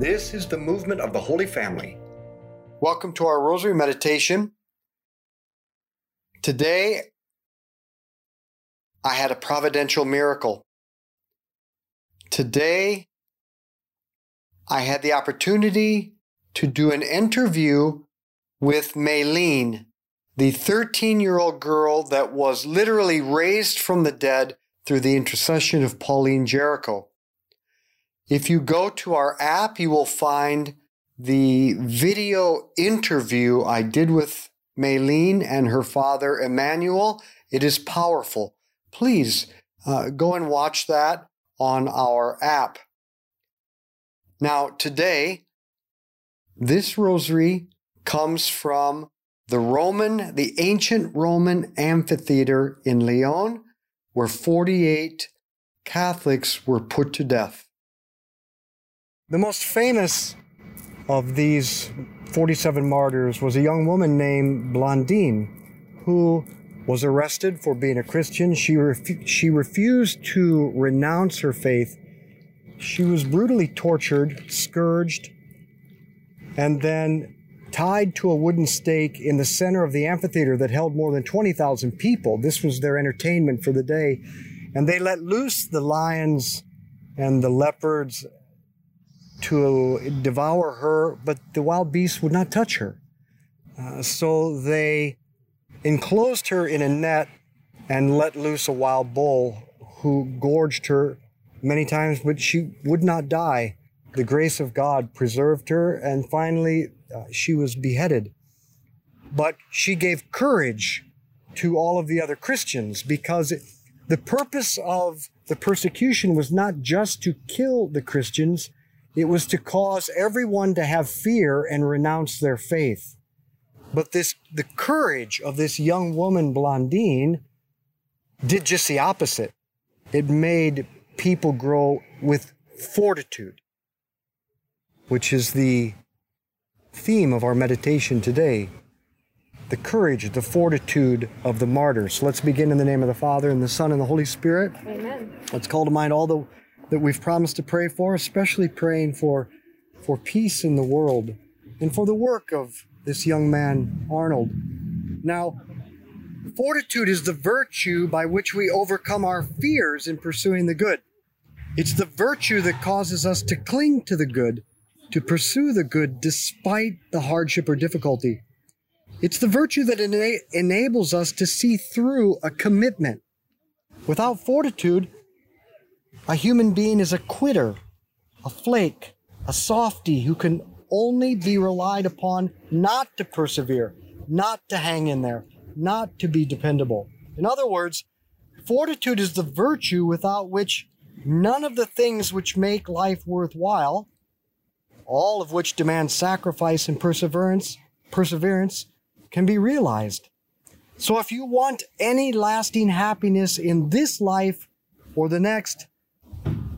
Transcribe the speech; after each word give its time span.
This 0.00 0.32
is 0.32 0.46
the 0.46 0.56
movement 0.56 1.02
of 1.02 1.12
the 1.12 1.20
Holy 1.20 1.44
Family. 1.44 1.98
Welcome 2.80 3.12
to 3.12 3.26
our 3.26 3.38
Rosary 3.38 3.74
Meditation. 3.74 4.52
Today, 6.40 7.10
I 9.04 9.12
had 9.12 9.30
a 9.30 9.34
providential 9.34 10.06
miracle. 10.06 10.64
Today, 12.30 13.08
I 14.70 14.80
had 14.80 15.02
the 15.02 15.12
opportunity 15.12 16.14
to 16.54 16.66
do 16.66 16.90
an 16.90 17.02
interview 17.02 18.04
with 18.58 18.94
Mayline, 18.94 19.84
the 20.34 20.50
13 20.50 21.20
year 21.20 21.38
old 21.38 21.60
girl 21.60 22.04
that 22.04 22.32
was 22.32 22.64
literally 22.64 23.20
raised 23.20 23.78
from 23.78 24.04
the 24.04 24.12
dead 24.12 24.56
through 24.86 25.00
the 25.00 25.14
intercession 25.14 25.84
of 25.84 25.98
Pauline 25.98 26.46
Jaricot. 26.46 27.09
If 28.30 28.48
you 28.48 28.60
go 28.60 28.90
to 28.90 29.14
our 29.14 29.36
app, 29.40 29.80
you 29.80 29.90
will 29.90 30.06
find 30.06 30.76
the 31.18 31.74
video 31.80 32.70
interview 32.78 33.64
I 33.64 33.82
did 33.82 34.08
with 34.08 34.50
Mayline 34.78 35.44
and 35.44 35.66
her 35.66 35.82
father 35.82 36.38
Emmanuel. 36.38 37.20
It 37.50 37.64
is 37.64 37.80
powerful. 37.80 38.54
Please 38.92 39.48
uh, 39.84 40.10
go 40.10 40.34
and 40.34 40.48
watch 40.48 40.86
that 40.86 41.26
on 41.58 41.88
our 41.88 42.38
app. 42.40 42.78
Now, 44.40 44.68
today, 44.68 45.44
this 46.56 46.96
rosary 46.96 47.66
comes 48.04 48.46
from 48.46 49.10
the 49.48 49.58
Roman, 49.58 50.36
the 50.36 50.54
ancient 50.60 51.16
Roman 51.16 51.72
amphitheater 51.76 52.80
in 52.84 53.00
Lyon, 53.00 53.64
where 54.12 54.28
48 54.28 55.28
Catholics 55.84 56.64
were 56.64 56.80
put 56.80 57.12
to 57.14 57.24
death. 57.24 57.66
The 59.30 59.38
most 59.38 59.62
famous 59.62 60.34
of 61.08 61.36
these 61.36 61.88
47 62.32 62.88
martyrs 62.88 63.40
was 63.40 63.54
a 63.54 63.60
young 63.60 63.86
woman 63.86 64.18
named 64.18 64.74
Blandine 64.74 66.02
who 66.04 66.44
was 66.88 67.04
arrested 67.04 67.60
for 67.62 67.76
being 67.76 67.96
a 67.96 68.02
Christian. 68.02 68.56
She, 68.56 68.74
refu- 68.74 69.24
she 69.24 69.48
refused 69.48 70.24
to 70.32 70.72
renounce 70.74 71.38
her 71.40 71.52
faith. 71.52 71.96
She 72.78 73.04
was 73.04 73.22
brutally 73.22 73.68
tortured, 73.68 74.50
scourged, 74.50 75.30
and 76.56 76.82
then 76.82 77.36
tied 77.70 78.16
to 78.16 78.32
a 78.32 78.34
wooden 78.34 78.66
stake 78.66 79.20
in 79.20 79.36
the 79.36 79.44
center 79.44 79.84
of 79.84 79.92
the 79.92 80.06
amphitheater 80.06 80.56
that 80.56 80.72
held 80.72 80.96
more 80.96 81.12
than 81.12 81.22
20,000 81.22 81.92
people. 81.92 82.36
This 82.36 82.64
was 82.64 82.80
their 82.80 82.98
entertainment 82.98 83.62
for 83.62 83.70
the 83.70 83.84
day. 83.84 84.20
And 84.74 84.88
they 84.88 84.98
let 84.98 85.22
loose 85.22 85.68
the 85.68 85.80
lions 85.80 86.64
and 87.16 87.44
the 87.44 87.48
leopards 87.48 88.26
to 89.42 90.10
devour 90.22 90.72
her, 90.72 91.16
but 91.24 91.38
the 91.54 91.62
wild 91.62 91.92
beasts 91.92 92.22
would 92.22 92.32
not 92.32 92.50
touch 92.50 92.78
her. 92.78 92.96
Uh, 93.78 94.02
so 94.02 94.60
they 94.60 95.16
enclosed 95.84 96.48
her 96.48 96.66
in 96.66 96.82
a 96.82 96.88
net 96.88 97.28
and 97.88 98.16
let 98.16 98.36
loose 98.36 98.68
a 98.68 98.72
wild 98.72 99.14
bull 99.14 99.62
who 99.98 100.36
gorged 100.40 100.86
her 100.86 101.18
many 101.62 101.84
times, 101.84 102.20
but 102.20 102.40
she 102.40 102.70
would 102.84 103.02
not 103.02 103.28
die. 103.28 103.76
The 104.14 104.24
grace 104.24 104.60
of 104.60 104.74
God 104.74 105.14
preserved 105.14 105.68
her, 105.68 105.94
and 105.94 106.28
finally 106.28 106.88
uh, 107.14 107.24
she 107.30 107.54
was 107.54 107.74
beheaded. 107.74 108.32
But 109.32 109.56
she 109.70 109.94
gave 109.94 110.30
courage 110.32 111.04
to 111.56 111.76
all 111.76 111.98
of 111.98 112.06
the 112.06 112.20
other 112.20 112.36
Christians 112.36 113.02
because 113.02 113.52
it, 113.52 113.62
the 114.08 114.18
purpose 114.18 114.78
of 114.84 115.28
the 115.46 115.56
persecution 115.56 116.34
was 116.34 116.50
not 116.50 116.80
just 116.80 117.22
to 117.22 117.34
kill 117.46 117.86
the 117.86 118.02
Christians, 118.02 118.70
it 119.16 119.24
was 119.24 119.46
to 119.46 119.58
cause 119.58 120.10
everyone 120.16 120.74
to 120.74 120.84
have 120.84 121.10
fear 121.10 121.64
and 121.64 121.88
renounce 121.88 122.38
their 122.38 122.56
faith. 122.56 123.16
But 123.92 124.12
this, 124.12 124.34
the 124.54 124.64
courage 124.64 125.40
of 125.40 125.56
this 125.56 125.80
young 125.80 126.14
woman, 126.14 126.52
Blandine, 126.52 127.40
did 128.46 128.64
just 128.64 128.86
the 128.88 128.98
opposite. 128.98 129.52
It 130.12 130.28
made 130.28 130.86
people 131.16 131.52
grow 131.52 132.02
with 132.22 132.52
fortitude, 132.94 133.60
which 135.08 135.32
is 135.32 135.52
the 135.52 135.94
theme 136.92 137.32
of 137.32 137.44
our 137.44 137.54
meditation 137.54 138.20
today. 138.20 138.68
The 139.68 139.76
courage, 139.76 140.30
the 140.32 140.42
fortitude 140.42 141.28
of 141.44 141.60
the 141.60 141.66
martyrs. 141.66 142.22
Let's 142.22 142.40
begin 142.40 142.72
in 142.72 142.78
the 142.78 142.84
name 142.84 143.02
of 143.02 143.08
the 143.08 143.14
Father 143.14 143.50
and 143.50 143.62
the 143.62 143.68
Son 143.68 143.92
and 143.92 144.00
the 144.00 144.06
Holy 144.06 144.24
Spirit. 144.24 144.72
Amen. 144.84 145.32
Let's 145.52 145.68
call 145.68 145.84
to 145.84 145.92
mind 145.92 146.12
all 146.12 146.26
the 146.26 146.44
that 146.90 146.98
we've 146.98 147.20
promised 147.20 147.56
to 147.56 147.62
pray 147.62 147.88
for, 147.88 148.14
especially 148.14 148.68
praying 148.68 149.14
for, 149.14 149.48
for 150.02 150.16
peace 150.16 150.64
in 150.64 150.76
the 150.76 150.82
world 150.82 151.34
and 151.80 151.94
for 151.94 152.04
the 152.06 152.14
work 152.14 152.52
of 152.52 152.86
this 153.04 153.26
young 153.26 153.50
man, 153.50 154.06
Arnold. 154.10 154.50
Now, 155.24 155.60
fortitude 156.56 157.08
is 157.08 157.22
the 157.22 157.32
virtue 157.32 158.06
by 158.06 158.26
which 158.26 158.54
we 158.54 158.70
overcome 158.70 159.24
our 159.24 159.42
fears 159.42 160.06
in 160.06 160.18
pursuing 160.18 160.66
the 160.66 160.74
good. 160.74 161.00
It's 161.76 161.94
the 161.94 162.06
virtue 162.06 162.60
that 162.62 162.82
causes 162.82 163.24
us 163.24 163.42
to 163.42 163.56
cling 163.56 164.02
to 164.04 164.16
the 164.16 164.26
good, 164.26 164.64
to 165.12 165.20
pursue 165.20 165.72
the 165.72 165.84
good 165.84 166.20
despite 166.20 166.94
the 167.12 167.20
hardship 167.20 167.68
or 167.68 167.76
difficulty. 167.76 168.42
It's 169.22 169.38
the 169.38 169.46
virtue 169.46 169.84
that 169.84 170.00
ena- 170.00 170.38
enables 170.52 171.14
us 171.14 171.32
to 171.32 171.46
see 171.46 171.76
through 171.76 172.38
a 172.42 172.50
commitment. 172.50 173.22
Without 174.06 174.40
fortitude, 174.40 175.08
a 176.30 176.36
human 176.36 176.72
being 176.72 177.00
is 177.00 177.12
a 177.12 177.18
quitter, 177.18 177.74
a 178.44 178.48
flake, 178.48 179.16
a 179.48 179.52
softy 179.52 180.20
who 180.20 180.36
can 180.36 180.62
only 180.88 181.34
be 181.34 181.58
relied 181.58 182.06
upon 182.06 182.52
not 182.70 183.08
to 183.16 183.24
persevere, 183.24 183.96
not 184.28 184.60
to 184.68 184.76
hang 184.76 185.08
in 185.08 185.22
there, 185.22 185.44
not 185.74 186.20
to 186.20 186.28
be 186.28 186.44
dependable. 186.44 187.08
In 187.36 187.44
other 187.44 187.66
words, 187.66 188.04
fortitude 188.64 189.18
is 189.18 189.32
the 189.32 189.42
virtue 189.42 190.04
without 190.04 190.48
which 190.48 190.88
none 191.24 191.64
of 191.64 191.74
the 191.74 191.86
things 191.86 192.32
which 192.32 192.56
make 192.56 192.88
life 192.88 193.26
worthwhile, 193.26 194.06
all 195.06 195.42
of 195.42 195.50
which 195.50 195.74
demand 195.74 196.12
sacrifice 196.12 196.86
and 196.86 197.00
perseverance, 197.00 197.76
perseverance 198.12 198.86
can 199.32 199.46
be 199.46 199.58
realized. 199.58 200.28
So 200.96 201.18
if 201.18 201.32
you 201.32 201.44
want 201.44 201.82
any 201.98 202.30
lasting 202.30 202.90
happiness 202.90 203.58
in 203.58 203.90
this 203.90 204.20
life 204.20 204.68
or 205.16 205.28
the 205.28 205.40
next, 205.40 205.88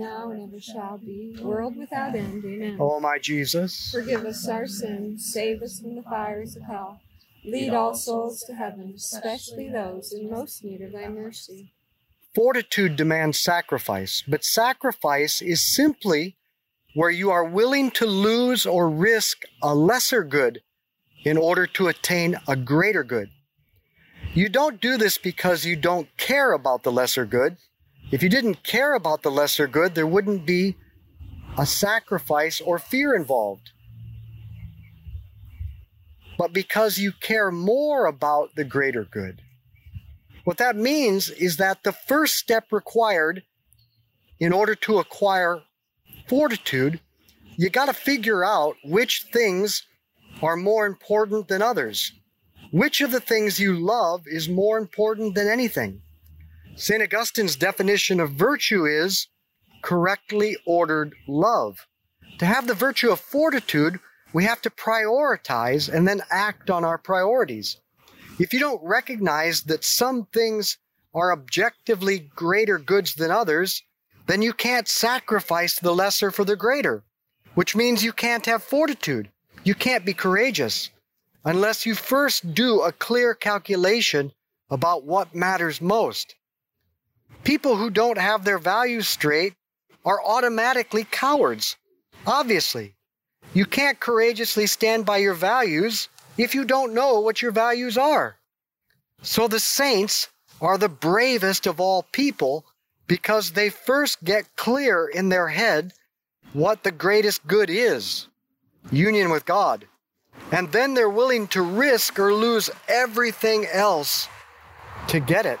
now, 0.00 0.30
and 0.30 0.42
ever 0.42 0.60
shall 0.60 0.98
be, 0.98 1.36
world 1.42 1.76
without 1.76 2.14
end. 2.16 2.44
Amen. 2.44 2.76
O 2.80 2.98
my 3.00 3.18
Jesus, 3.18 3.90
Forgive 3.92 4.24
us 4.24 4.48
our 4.48 4.66
sins, 4.66 5.30
save 5.32 5.62
us 5.62 5.80
from 5.80 5.94
the 5.96 6.02
fires 6.02 6.56
of 6.56 6.62
hell. 6.62 7.00
Lead 7.44 7.72
all 7.72 7.94
souls 7.94 8.42
to 8.44 8.54
heaven, 8.54 8.94
especially 8.96 9.68
those 9.68 10.12
in 10.12 10.30
most 10.30 10.64
need 10.64 10.82
of 10.82 10.92
thy 10.92 11.08
mercy. 11.08 11.72
fortitude 12.34 12.96
demands 12.96 13.38
sacrifice, 13.38 14.22
but 14.26 14.44
sacrifice 14.44 15.40
is 15.42 15.60
simply 15.60 16.36
where 16.94 17.10
you 17.10 17.30
are 17.30 17.44
willing 17.44 17.90
to 17.92 18.06
lose 18.06 18.66
or 18.66 18.88
risk 18.88 19.42
a 19.62 19.74
lesser 19.74 20.24
good 20.24 20.60
in 21.24 21.36
order 21.36 21.66
to 21.66 21.88
attain 21.88 22.36
a 22.48 22.56
greater 22.56 23.04
good. 23.04 23.28
You 24.34 24.48
don't 24.48 24.80
do 24.80 24.96
this 24.96 25.18
because 25.18 25.64
you 25.64 25.76
don't 25.76 26.08
care 26.16 26.52
about 26.52 26.82
the 26.82 26.92
lesser 26.92 27.24
good. 27.24 27.56
If 28.10 28.24
you 28.24 28.28
didn't 28.28 28.64
care 28.64 28.94
about 28.94 29.22
the 29.22 29.30
lesser 29.30 29.68
good, 29.68 29.94
there 29.94 30.06
wouldn't 30.06 30.44
be 30.44 30.76
a 31.56 31.64
sacrifice 31.64 32.60
or 32.60 32.78
fear 32.78 33.14
involved. 33.14 33.70
But 36.36 36.52
because 36.52 36.98
you 36.98 37.12
care 37.12 37.52
more 37.52 38.06
about 38.06 38.56
the 38.56 38.64
greater 38.64 39.04
good. 39.04 39.42
What 40.44 40.56
that 40.56 40.74
means 40.74 41.28
is 41.28 41.58
that 41.58 41.84
the 41.84 41.92
first 41.92 42.34
step 42.36 42.72
required 42.72 43.44
in 44.40 44.52
order 44.52 44.74
to 44.74 44.98
acquire 44.98 45.62
fortitude, 46.26 46.98
you 47.56 47.70
got 47.70 47.86
to 47.86 47.92
figure 47.92 48.44
out 48.44 48.76
which 48.82 49.26
things 49.32 49.86
are 50.42 50.56
more 50.56 50.86
important 50.86 51.46
than 51.46 51.62
others. 51.62 52.12
Which 52.72 53.00
of 53.02 53.12
the 53.12 53.20
things 53.20 53.60
you 53.60 53.78
love 53.78 54.22
is 54.26 54.48
more 54.48 54.78
important 54.78 55.34
than 55.34 55.46
anything? 55.46 56.02
St. 56.80 57.02
Augustine's 57.02 57.56
definition 57.56 58.20
of 58.20 58.32
virtue 58.32 58.86
is 58.86 59.26
correctly 59.82 60.56
ordered 60.64 61.14
love. 61.28 61.86
To 62.38 62.46
have 62.46 62.66
the 62.66 62.72
virtue 62.72 63.10
of 63.10 63.20
fortitude, 63.20 64.00
we 64.32 64.44
have 64.44 64.62
to 64.62 64.70
prioritize 64.70 65.92
and 65.92 66.08
then 66.08 66.22
act 66.30 66.70
on 66.70 66.82
our 66.82 66.96
priorities. 66.96 67.76
If 68.38 68.54
you 68.54 68.60
don't 68.60 68.82
recognize 68.82 69.64
that 69.64 69.84
some 69.84 70.24
things 70.32 70.78
are 71.12 71.34
objectively 71.34 72.30
greater 72.34 72.78
goods 72.78 73.14
than 73.14 73.30
others, 73.30 73.82
then 74.26 74.40
you 74.40 74.54
can't 74.54 74.88
sacrifice 74.88 75.78
the 75.78 75.94
lesser 75.94 76.30
for 76.30 76.46
the 76.46 76.56
greater, 76.56 77.04
which 77.54 77.76
means 77.76 78.02
you 78.02 78.14
can't 78.14 78.46
have 78.46 78.62
fortitude. 78.62 79.28
You 79.64 79.74
can't 79.74 80.06
be 80.06 80.14
courageous 80.14 80.88
unless 81.44 81.84
you 81.84 81.94
first 81.94 82.54
do 82.54 82.80
a 82.80 82.90
clear 82.90 83.34
calculation 83.34 84.32
about 84.70 85.04
what 85.04 85.34
matters 85.34 85.82
most. 85.82 86.36
People 87.44 87.76
who 87.76 87.90
don't 87.90 88.18
have 88.18 88.44
their 88.44 88.58
values 88.58 89.08
straight 89.08 89.54
are 90.04 90.24
automatically 90.24 91.04
cowards. 91.10 91.76
Obviously, 92.26 92.94
you 93.54 93.66
can't 93.66 94.00
courageously 94.00 94.66
stand 94.66 95.04
by 95.04 95.18
your 95.18 95.34
values 95.34 96.08
if 96.36 96.54
you 96.54 96.64
don't 96.64 96.94
know 96.94 97.20
what 97.20 97.42
your 97.42 97.52
values 97.52 97.98
are. 97.98 98.36
So 99.22 99.48
the 99.48 99.60
saints 99.60 100.28
are 100.60 100.78
the 100.78 100.88
bravest 100.88 101.66
of 101.66 101.80
all 101.80 102.04
people 102.12 102.64
because 103.06 103.52
they 103.52 103.70
first 103.70 104.22
get 104.22 104.56
clear 104.56 105.08
in 105.08 105.28
their 105.28 105.48
head 105.48 105.92
what 106.52 106.82
the 106.82 106.92
greatest 106.92 107.46
good 107.46 107.70
is 107.70 108.28
union 108.90 109.30
with 109.30 109.44
God. 109.44 109.86
And 110.52 110.70
then 110.72 110.94
they're 110.94 111.10
willing 111.10 111.46
to 111.48 111.62
risk 111.62 112.18
or 112.18 112.32
lose 112.32 112.70
everything 112.88 113.66
else 113.66 114.28
to 115.08 115.20
get 115.20 115.46
it. 115.46 115.60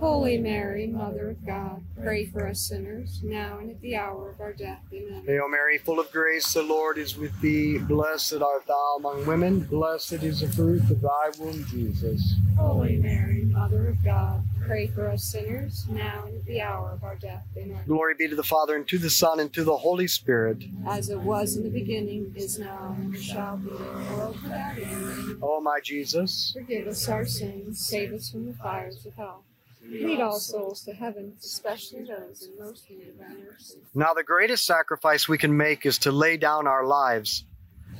Holy 0.00 0.36
Mary, 0.38 0.86
Mother 0.86 1.30
of 1.30 1.46
God, 1.46 1.82
pray 2.02 2.26
for 2.26 2.46
us 2.46 2.60
sinners, 2.60 3.20
now 3.22 3.58
and 3.58 3.70
at 3.70 3.80
the 3.80 3.96
hour 3.96 4.30
of 4.30 4.40
our 4.40 4.52
death. 4.52 4.80
Amen. 4.92 5.22
Hail 5.24 5.48
Mary, 5.48 5.78
full 5.78 6.00
of 6.00 6.10
grace, 6.10 6.52
the 6.52 6.62
Lord 6.62 6.98
is 6.98 7.16
with 7.16 7.38
thee. 7.40 7.78
Blessed 7.78 8.42
art 8.42 8.66
thou 8.66 8.96
among 8.98 9.24
women. 9.24 9.60
Blessed 9.60 10.24
is 10.24 10.40
the 10.40 10.48
fruit 10.48 10.82
of 10.90 11.00
thy 11.00 11.30
womb, 11.38 11.64
Jesus. 11.66 12.34
Holy 12.58 12.96
Mary, 12.96 13.44
Mother 13.44 13.88
of 13.88 14.04
God, 14.04 14.42
pray 14.66 14.88
for 14.88 15.08
us 15.08 15.24
sinners, 15.24 15.86
now 15.88 16.24
and 16.26 16.36
at 16.36 16.44
the 16.44 16.60
hour 16.60 16.90
of 16.90 17.04
our 17.04 17.16
death. 17.16 17.44
Amen. 17.56 17.80
Glory 17.86 18.14
be 18.14 18.28
to 18.28 18.36
the 18.36 18.42
Father, 18.42 18.74
and 18.76 18.86
to 18.88 18.98
the 18.98 19.10
Son, 19.10 19.38
and 19.40 19.52
to 19.54 19.62
the 19.62 19.76
Holy 19.76 20.08
Spirit. 20.08 20.64
As 20.86 21.08
it 21.08 21.20
was 21.20 21.56
in 21.56 21.62
the 21.62 21.70
beginning, 21.70 22.34
is 22.36 22.58
now, 22.58 22.96
and 22.98 23.16
shall 23.16 23.56
be, 23.56 23.70
world 23.70 24.36
without 24.42 24.76
end. 24.76 25.38
O 25.40 25.60
my 25.60 25.78
Jesus. 25.80 26.50
Forgive 26.52 26.88
us 26.88 27.08
our 27.08 27.24
sins, 27.24 27.78
save 27.78 28.12
us 28.12 28.30
from 28.30 28.46
the 28.46 28.54
fires 28.54 29.06
of 29.06 29.14
hell. 29.14 29.44
Lead 29.88 30.20
all 30.20 30.38
souls 30.38 30.82
to 30.84 30.92
heaven, 30.92 31.34
especially 31.40 32.04
those 32.04 32.48
in 32.48 32.64
most 32.64 32.88
need 32.90 33.08
of 33.08 33.18
thy 33.18 33.28
mercy. 33.28 33.78
Now, 33.94 34.14
the 34.14 34.22
greatest 34.22 34.64
sacrifice 34.64 35.28
we 35.28 35.38
can 35.38 35.56
make 35.56 35.84
is 35.84 35.98
to 35.98 36.12
lay 36.12 36.36
down 36.36 36.66
our 36.66 36.86
lives. 36.86 37.44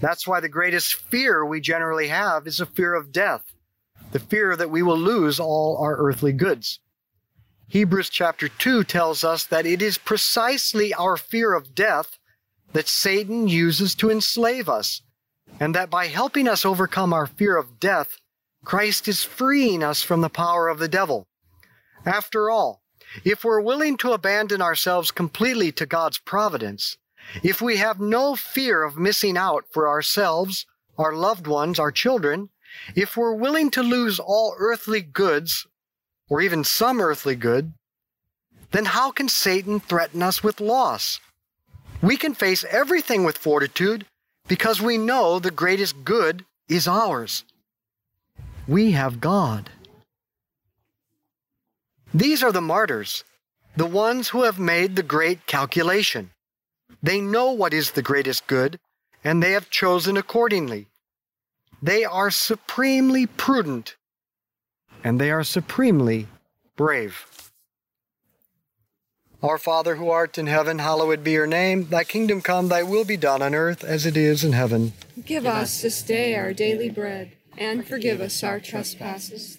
That's 0.01 0.27
why 0.27 0.41
the 0.41 0.49
greatest 0.49 0.95
fear 0.95 1.45
we 1.45 1.61
generally 1.61 2.09
have 2.09 2.47
is 2.47 2.61
a 2.61 2.67
fear 2.67 2.95
of 2.95 3.13
death, 3.13 3.55
the 4.13 4.19
fear 4.19 4.57
that 4.57 4.71
we 4.71 4.83
will 4.83 4.99
lose 4.99 5.39
all 5.39 5.77
our 5.79 5.97
earthly 5.97 6.33
goods. 6.33 6.81
Hebrews 7.69 8.11
chapter 8.11 8.49
2 8.49 8.85
tells 8.85 9.25
us 9.25 9.45
that 9.45 9.67
it 9.67 9.83
is 9.83 9.99
precisely 9.99 10.93
our 10.95 11.17
fear 11.17 11.55
of 11.55 11.75
death 11.75 12.19
that 12.73 12.89
Satan 12.89 13.49
uses 13.49 13.95
to 13.97 14.11
enslave 14.11 14.69
us, 14.69 15.03
and 15.61 15.75
that 15.75 15.91
by 15.91 16.07
helping 16.07 16.49
us 16.49 16.65
overcome 16.65 17.13
our 17.13 17.27
fear 17.27 17.57
of 17.57 17.79
death, 17.79 18.19
Christ 18.65 19.07
is 19.09 19.23
freeing 19.23 19.83
us 19.83 20.03
from 20.03 20.23
the 20.23 20.29
power 20.29 20.69
of 20.69 20.79
the 20.79 20.89
devil. 20.89 21.27
After 22.07 22.51
all, 22.51 22.83
if 23.25 23.45
we're 23.45 23.61
willing 23.61 23.97
to 23.99 24.13
abandon 24.13 24.61
ourselves 24.61 25.11
completely 25.11 25.73
to 25.73 25.87
God's 25.87 26.19
providence, 26.19 26.97
if 27.43 27.63
we 27.63 27.77
have 27.77 28.01
no 28.01 28.37
fear 28.37 28.83
of 28.83 28.99
missing 28.99 29.37
out 29.37 29.65
for 29.73 29.89
ourselves, 29.89 30.67
our 30.99 31.15
loved 31.15 31.47
ones, 31.47 31.79
our 31.79 31.91
children, 31.91 32.51
if 32.95 33.17
we're 33.17 33.35
willing 33.35 33.71
to 33.71 33.83
lose 33.83 34.19
all 34.19 34.55
earthly 34.59 35.01
goods, 35.01 35.67
or 36.29 36.41
even 36.41 36.65
some 36.65 37.01
earthly 37.01 37.37
good, 37.37 37.73
then 38.73 38.87
how 38.87 39.11
can 39.11 39.29
Satan 39.29 39.79
threaten 39.81 40.23
us 40.23 40.43
with 40.43 40.61
loss? 40.61 41.21
We 42.03 42.17
can 42.17 42.35
face 42.35 42.65
everything 42.69 43.25
with 43.25 43.39
fortitude 43.39 44.07
because 44.49 44.83
we 44.83 44.99
know 44.99 45.39
the 45.39 45.51
greatest 45.51 46.05
good 46.05 46.45
is 46.69 46.89
ours. 46.89 47.45
We 48.67 48.93
have 48.93 49.21
God. 49.21 49.71
These 52.15 52.45
are 52.45 52.53
the 52.53 52.61
martyrs, 52.61 53.25
the 53.77 53.87
ones 53.87 54.29
who 54.29 54.45
have 54.45 54.59
made 54.59 54.95
the 54.95 55.03
great 55.03 55.47
calculation. 55.47 56.31
They 57.03 57.21
know 57.21 57.51
what 57.51 57.75
is 57.75 57.91
the 57.91 58.03
greatest 58.03 58.47
good, 58.47 58.79
and 59.25 59.43
they 59.43 59.51
have 59.51 59.69
chosen 59.69 60.17
accordingly. 60.17 60.87
They 61.83 62.05
are 62.05 62.31
supremely 62.31 63.27
prudent, 63.27 63.97
and 65.03 65.21
they 65.21 65.33
are 65.33 65.43
supremely 65.43 66.29
brave. 66.77 67.27
Our 69.43 69.59
Father 69.59 69.97
who 69.97 70.09
art 70.09 70.39
in 70.39 70.47
heaven, 70.47 70.79
hallowed 70.79 71.25
be 71.25 71.33
your 71.33 71.49
name. 71.49 71.89
Thy 71.89 72.05
kingdom 72.05 72.41
come, 72.41 72.69
thy 72.69 72.85
will 72.85 73.05
be 73.05 73.17
done 73.17 73.43
on 73.43 73.55
earth 73.55 73.83
as 73.83 74.07
it 74.07 74.17
is 74.17 74.45
in 74.45 74.53
heaven. 74.53 74.93
Give 75.27 75.47
us 75.47 75.83
this 75.83 76.01
day 76.01 76.37
our 76.37 76.55
daily 76.55 76.89
bread, 76.89 77.33
and 77.59 77.87
forgive 77.87 78.21
us 78.21 78.43
our 78.45 78.61
trespasses, 78.61 79.59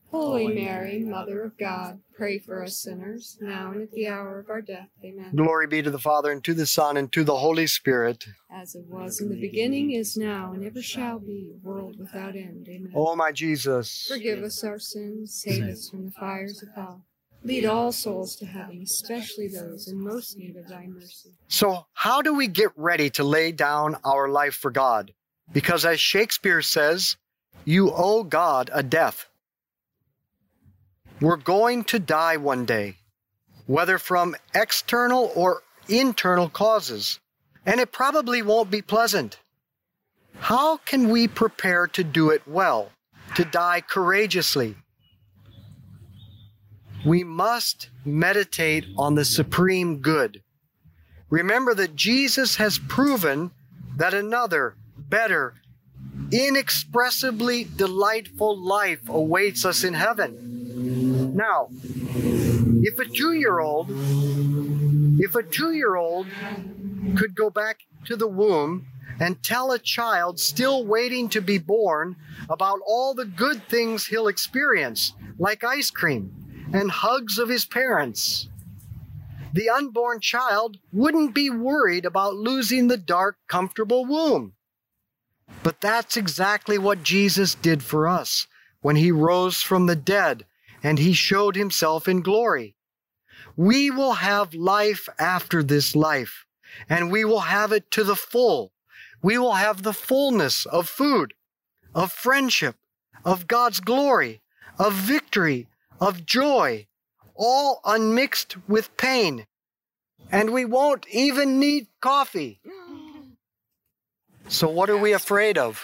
Holy 0.11 0.53
Mary, 0.53 0.99
Mother 0.99 1.41
of 1.43 1.57
God, 1.57 1.99
pray 2.13 2.37
for 2.37 2.63
us 2.63 2.77
sinners, 2.77 3.37
now 3.39 3.71
and 3.71 3.81
at 3.81 3.91
the 3.91 4.07
hour 4.07 4.39
of 4.39 4.49
our 4.49 4.61
death. 4.61 4.89
Amen. 5.03 5.31
Glory 5.33 5.67
be 5.67 5.81
to 5.81 5.89
the 5.89 5.99
Father, 5.99 6.31
and 6.31 6.43
to 6.43 6.53
the 6.53 6.65
Son, 6.65 6.97
and 6.97 7.11
to 7.13 7.23
the 7.23 7.37
Holy 7.37 7.65
Spirit. 7.65 8.25
As 8.51 8.75
it 8.75 8.85
was 8.89 9.21
in 9.21 9.29
the 9.29 9.39
beginning, 9.39 9.91
is 9.91 10.17
now, 10.17 10.51
and 10.51 10.65
ever 10.65 10.81
shall 10.81 11.19
be, 11.19 11.53
world 11.63 11.97
without 11.97 12.35
end. 12.35 12.67
Amen. 12.69 12.91
O 12.93 13.15
my 13.15 13.31
Jesus. 13.31 14.05
Forgive 14.07 14.43
us 14.43 14.63
our 14.63 14.79
sins, 14.79 15.33
save 15.33 15.63
us 15.63 15.89
from 15.89 16.05
the 16.05 16.11
fires 16.11 16.61
of 16.61 16.69
hell. 16.75 17.05
Lead 17.43 17.65
all 17.65 17.91
souls 17.91 18.35
to 18.35 18.45
heaven, 18.45 18.81
especially 18.83 19.47
those 19.47 19.87
in 19.87 19.99
most 19.99 20.37
need 20.37 20.57
of 20.57 20.67
thy 20.67 20.85
mercy. 20.85 21.31
So, 21.47 21.87
how 21.93 22.21
do 22.21 22.35
we 22.35 22.47
get 22.47 22.69
ready 22.75 23.09
to 23.11 23.23
lay 23.23 23.51
down 23.51 23.95
our 24.03 24.29
life 24.29 24.53
for 24.53 24.69
God? 24.69 25.13
Because 25.51 25.83
as 25.83 25.99
Shakespeare 25.99 26.61
says, 26.61 27.17
you 27.65 27.91
owe 27.95 28.23
God 28.23 28.69
a 28.73 28.83
death. 28.83 29.27
We're 31.21 31.37
going 31.37 31.83
to 31.85 31.99
die 31.99 32.37
one 32.37 32.65
day, 32.65 32.95
whether 33.67 33.99
from 33.99 34.35
external 34.55 35.31
or 35.35 35.61
internal 35.87 36.49
causes, 36.49 37.19
and 37.63 37.79
it 37.79 37.91
probably 37.91 38.41
won't 38.41 38.71
be 38.71 38.81
pleasant. 38.81 39.37
How 40.39 40.77
can 40.77 41.09
we 41.09 41.27
prepare 41.27 41.85
to 41.87 42.03
do 42.03 42.31
it 42.31 42.47
well, 42.47 42.89
to 43.35 43.45
die 43.45 43.81
courageously? 43.81 44.75
We 47.05 47.23
must 47.23 47.89
meditate 48.03 48.85
on 48.97 49.13
the 49.13 49.25
supreme 49.25 49.97
good. 49.97 50.41
Remember 51.29 51.75
that 51.75 51.95
Jesus 51.95 52.55
has 52.55 52.79
proven 52.79 53.51
that 53.95 54.15
another, 54.15 54.73
better, 54.97 55.53
inexpressibly 56.31 57.67
delightful 57.75 58.57
life 58.57 59.07
awaits 59.07 59.65
us 59.65 59.83
in 59.83 59.93
heaven. 59.93 60.60
Now, 61.33 61.69
if 62.83 62.99
a 62.99 63.05
two 63.05 63.33
year 63.33 63.59
old, 63.59 63.87
if 65.19 65.35
a 65.35 65.43
two 65.43 65.71
year 65.71 65.95
old 65.95 66.27
could 67.15 67.35
go 67.35 67.49
back 67.49 67.79
to 68.05 68.15
the 68.15 68.27
womb 68.27 68.87
and 69.19 69.41
tell 69.41 69.71
a 69.71 69.79
child 69.79 70.39
still 70.39 70.85
waiting 70.85 71.29
to 71.29 71.41
be 71.41 71.57
born 71.57 72.15
about 72.49 72.79
all 72.85 73.13
the 73.13 73.25
good 73.25 73.63
things 73.69 74.07
he'll 74.07 74.27
experience, 74.27 75.13
like 75.37 75.63
ice 75.63 75.89
cream 75.89 76.33
and 76.73 76.91
hugs 76.91 77.37
of 77.37 77.47
his 77.47 77.65
parents, 77.65 78.49
the 79.53 79.69
unborn 79.69 80.19
child 80.19 80.77
wouldn't 80.91 81.35
be 81.35 81.49
worried 81.49 82.05
about 82.05 82.35
losing 82.35 82.87
the 82.87 82.97
dark, 82.97 83.37
comfortable 83.47 84.05
womb. 84.05 84.53
But 85.63 85.81
that's 85.81 86.17
exactly 86.17 86.77
what 86.77 87.03
Jesus 87.03 87.55
did 87.55 87.83
for 87.83 88.07
us 88.07 88.47
when 88.81 88.95
he 88.95 89.11
rose 89.11 89.61
from 89.61 89.85
the 89.85 89.95
dead 89.95 90.45
and 90.83 90.99
he 90.99 91.13
showed 91.13 91.55
himself 91.55 92.07
in 92.07 92.21
glory. 92.21 92.75
We 93.55 93.91
will 93.91 94.13
have 94.13 94.53
life 94.53 95.09
after 95.19 95.63
this 95.63 95.95
life, 95.95 96.45
and 96.89 97.11
we 97.11 97.25
will 97.25 97.41
have 97.41 97.71
it 97.71 97.91
to 97.91 98.03
the 98.03 98.15
full. 98.15 98.71
We 99.21 99.37
will 99.37 99.53
have 99.53 99.83
the 99.83 99.93
fullness 99.93 100.65
of 100.65 100.89
food, 100.89 101.33
of 101.93 102.11
friendship, 102.11 102.75
of 103.23 103.47
God's 103.47 103.79
glory, 103.79 104.41
of 104.79 104.93
victory, 104.93 105.67
of 105.99 106.25
joy, 106.25 106.87
all 107.35 107.81
unmixed 107.85 108.57
with 108.67 108.95
pain. 108.97 109.45
And 110.31 110.51
we 110.51 110.65
won't 110.65 111.05
even 111.09 111.59
need 111.59 111.87
coffee. 111.99 112.61
So, 114.47 114.69
what 114.69 114.89
are 114.89 114.97
we 114.97 115.13
afraid 115.13 115.57
of? 115.57 115.83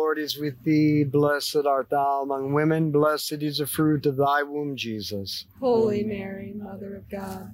is 0.17 0.37
with 0.37 0.63
thee. 0.63 1.03
Blessed 1.03 1.65
art 1.65 1.89
thou 1.89 2.21
among 2.23 2.53
women, 2.53 2.91
blessed 2.91 3.41
is 3.43 3.57
the 3.57 3.67
fruit 3.67 4.05
of 4.05 4.17
thy 4.17 4.43
womb, 4.43 4.75
Jesus. 4.75 5.45
Holy 5.59 6.03
Mary, 6.03 6.53
Mother 6.55 6.95
of 6.95 7.09
God, 7.09 7.53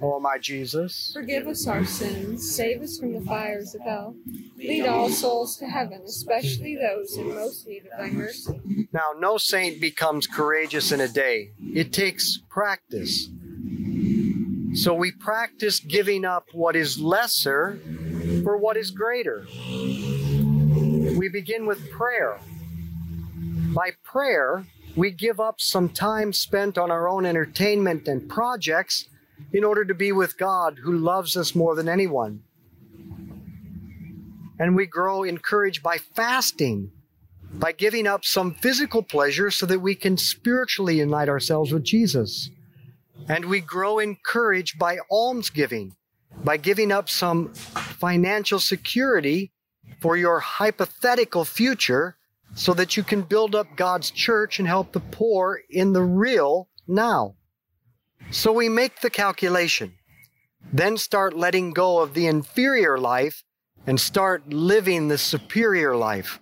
O 0.00 0.20
my 0.20 0.38
Jesus, 0.38 1.10
Forgive 1.12 1.46
us 1.46 1.66
our 1.66 1.84
sins, 1.84 2.54
save 2.54 2.82
us 2.82 2.98
from 2.98 3.12
the 3.12 3.20
fires 3.22 3.74
of 3.74 3.80
hell. 3.82 4.14
Lead 4.56 4.86
all 4.86 5.08
souls 5.08 5.56
to 5.56 5.66
heaven, 5.66 6.02
especially 6.06 6.76
those 6.76 7.16
in 7.16 7.28
most 7.34 7.66
need 7.66 7.84
of 7.86 7.98
thy 7.98 8.10
mercy. 8.10 8.86
Now, 8.92 9.10
no 9.18 9.38
saint 9.38 9.80
becomes 9.80 10.26
courageous 10.26 10.92
in 10.92 11.00
a 11.00 11.08
day. 11.08 11.50
It 11.60 11.92
takes 11.92 12.38
practice. 12.48 13.28
So 14.74 14.94
we 14.94 15.12
practice 15.12 15.80
giving 15.80 16.24
up 16.24 16.46
what 16.52 16.76
is 16.76 16.98
lesser 17.00 17.78
for 18.42 18.56
what 18.56 18.76
is 18.76 18.90
greater. 18.90 19.46
We 21.16 21.28
begin 21.32 21.66
with 21.66 21.90
prayer. 21.90 22.38
By 23.74 23.92
prayer, 24.04 24.64
we 24.96 25.10
give 25.10 25.40
up 25.40 25.60
some 25.60 25.88
time 25.88 26.32
spent 26.32 26.78
on 26.78 26.90
our 26.90 27.08
own 27.08 27.24
entertainment 27.26 28.08
and 28.08 28.28
projects 28.28 29.08
in 29.52 29.64
order 29.64 29.84
to 29.84 29.94
be 29.94 30.12
with 30.12 30.38
God 30.38 30.78
who 30.82 30.92
loves 30.92 31.36
us 31.36 31.54
more 31.54 31.74
than 31.74 31.88
anyone. 31.88 32.42
And 34.58 34.74
we 34.74 34.86
grow 34.86 35.22
encouraged 35.22 35.82
by 35.82 35.98
fasting 35.98 36.90
by 37.52 37.72
giving 37.72 38.06
up 38.06 38.24
some 38.24 38.54
physical 38.54 39.02
pleasure 39.02 39.50
so 39.50 39.66
that 39.66 39.80
we 39.80 39.94
can 39.94 40.16
spiritually 40.16 40.98
unite 40.98 41.28
ourselves 41.28 41.72
with 41.72 41.84
Jesus. 41.84 42.50
And 43.28 43.46
we 43.46 43.60
grow 43.60 43.98
encouraged 43.98 44.78
by 44.78 44.98
almsgiving, 45.10 45.96
by 46.44 46.56
giving 46.56 46.92
up 46.92 47.08
some 47.08 47.54
financial 47.54 48.58
security 48.58 49.52
for 50.00 50.16
your 50.16 50.40
hypothetical 50.40 51.44
future 51.44 52.16
so 52.54 52.74
that 52.74 52.96
you 52.96 53.02
can 53.02 53.22
build 53.22 53.54
up 53.54 53.66
God's 53.76 54.10
church 54.10 54.58
and 54.58 54.68
help 54.68 54.92
the 54.92 55.00
poor 55.00 55.60
in 55.70 55.92
the 55.92 56.02
real 56.02 56.68
now. 56.86 57.34
So 58.30 58.52
we 58.52 58.68
make 58.68 59.00
the 59.00 59.10
calculation. 59.10 59.94
then 60.72 60.96
start 60.96 61.36
letting 61.36 61.72
go 61.72 62.00
of 62.00 62.14
the 62.14 62.26
inferior 62.26 62.98
life 62.98 63.44
and 63.86 63.98
start 63.98 64.52
living 64.52 65.08
the 65.08 65.16
superior 65.16 65.96
life 65.96 66.40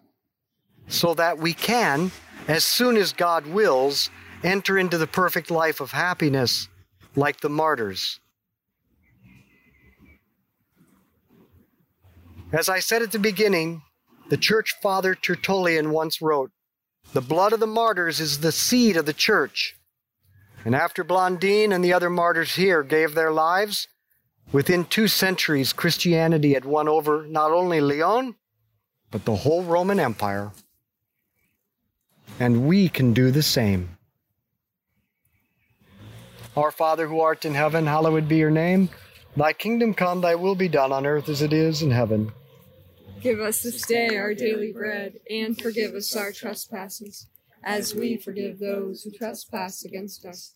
so 0.89 1.15
that 1.15 1.39
we 1.39 1.53
can, 1.53 2.11
as 2.49 2.65
soon 2.65 2.97
as 2.97 3.13
God 3.13 3.47
wills, 3.47 4.11
enter 4.43 4.79
into 4.79 4.99
the 4.99 5.07
perfect 5.07 5.51
life 5.51 5.81
of 5.81 5.91
happiness 5.93 6.69
like 7.15 7.41
the 7.41 7.49
martyrs. 7.49 8.21
As 12.53 12.69
I 12.69 12.79
said 12.79 13.03
at 13.03 13.13
the 13.13 13.19
beginning, 13.19 13.83
the 14.29 14.37
church 14.37 14.75
father 14.83 15.15
Tertullian 15.15 15.91
once 15.91 16.23
wrote, 16.23 16.51
The 17.13 17.21
blood 17.21 17.53
of 17.53 17.61
the 17.61 17.67
martyrs 17.67 18.21
is 18.21 18.41
the 18.41 18.53
seed 18.53 18.97
of 18.97 19.07
the 19.07 19.13
church. 19.13 19.77
And 20.67 20.75
after 20.75 21.05
Blandine 21.05 21.71
and 21.71 21.85
the 21.85 21.93
other 21.93 22.11
martyrs 22.11 22.57
here 22.57 22.83
gave 22.83 23.15
their 23.15 23.31
lives, 23.31 23.87
within 24.51 24.85
two 24.85 25.07
centuries 25.07 25.73
Christianity 25.73 26.55
had 26.55 26.65
won 26.65 26.89
over 26.89 27.25
not 27.25 27.53
only 27.53 27.81
Lyon, 27.81 28.35
but 29.13 29.25
the 29.25 29.37
whole 29.37 29.63
Roman 29.63 30.01
Empire. 30.01 30.51
And 32.41 32.67
we 32.67 32.89
can 32.89 33.15
do 33.15 33.31
the 33.31 33.45
same. 33.45 33.97
Our 36.57 36.73
Father 36.73 37.07
who 37.07 37.21
art 37.21 37.45
in 37.45 37.55
heaven, 37.55 37.87
hallowed 37.87 38.27
be 38.27 38.39
your 38.39 38.51
name. 38.51 38.89
Thy 39.37 39.53
kingdom 39.53 39.95
come, 39.95 40.21
thy 40.21 40.35
will 40.35 40.57
be 40.57 40.67
done 40.67 40.91
on 40.91 41.07
earth 41.07 41.29
as 41.29 41.43
it 41.43 41.53
is 41.53 41.81
in 41.81 41.93
heaven. 41.93 42.33
Give 43.21 43.39
us 43.39 43.63
this 43.63 43.87
day 43.87 44.17
our 44.17 44.35
daily 44.35 44.73
bread, 44.73 45.21
and 45.31 45.57
forgive 45.57 45.95
us 45.95 46.17
our 46.17 46.33
trespasses, 46.33 47.29
as 47.63 47.95
we 47.95 48.17
forgive 48.17 48.59
those 48.59 49.05
who 49.05 49.13
trespass 49.13 49.85
against 49.85 50.27
us. 50.27 50.56